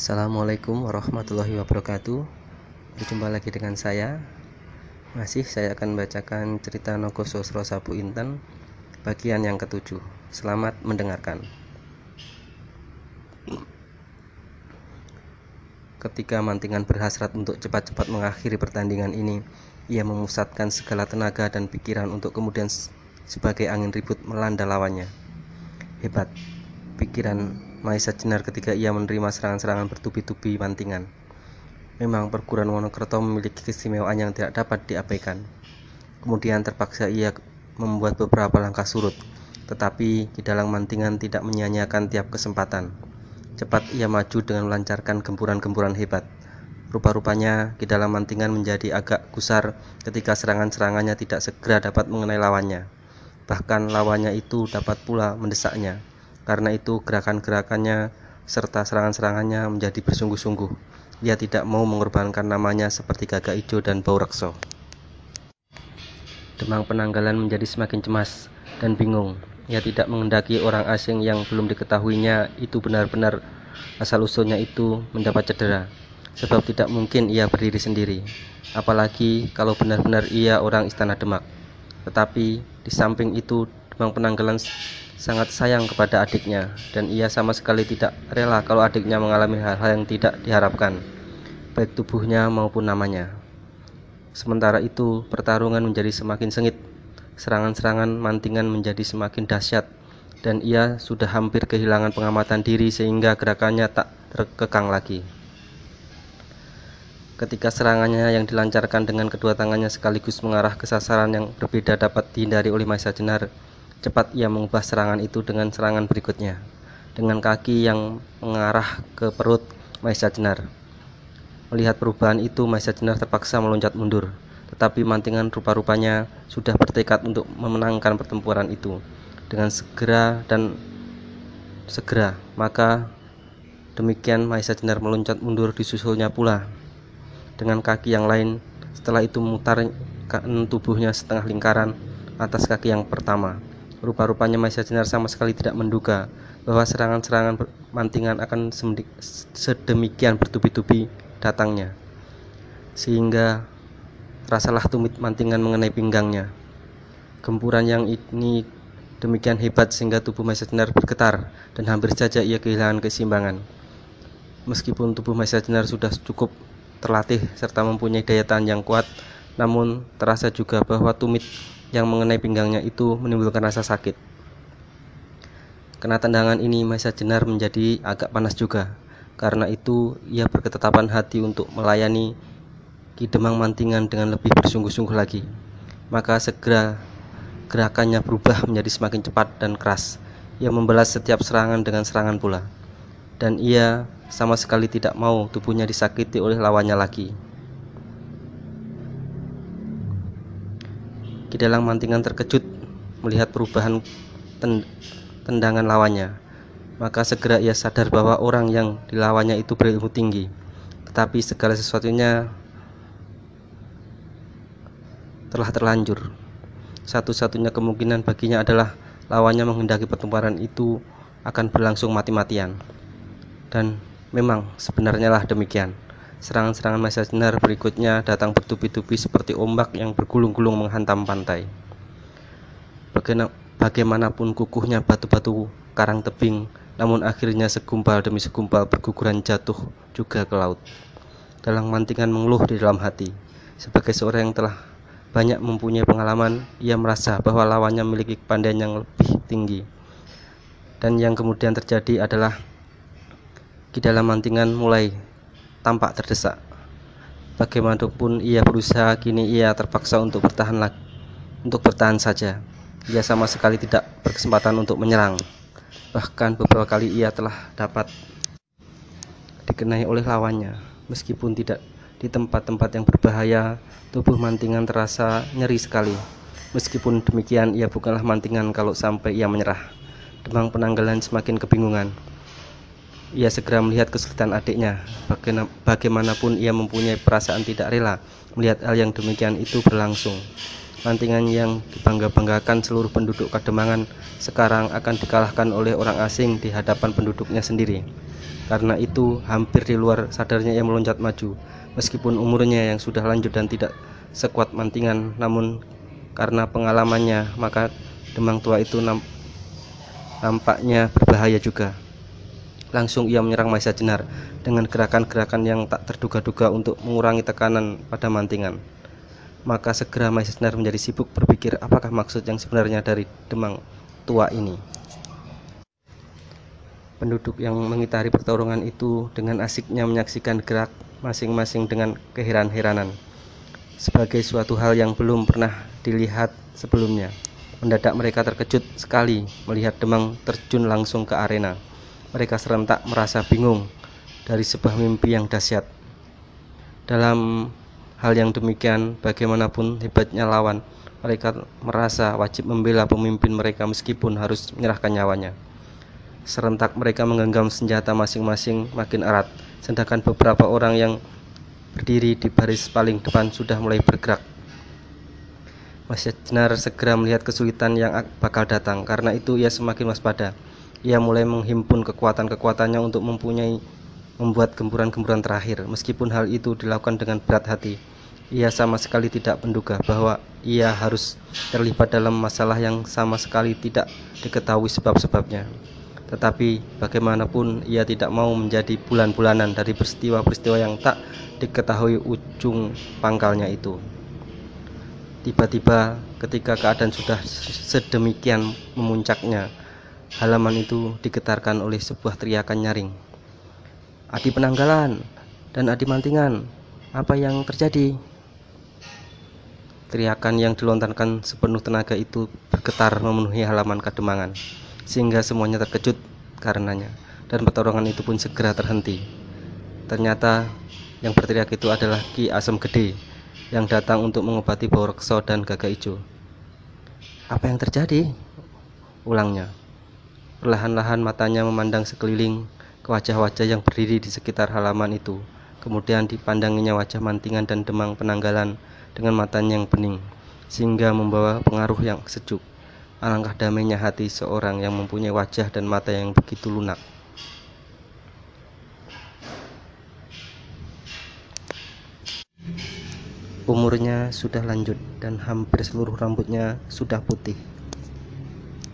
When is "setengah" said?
141.12-141.44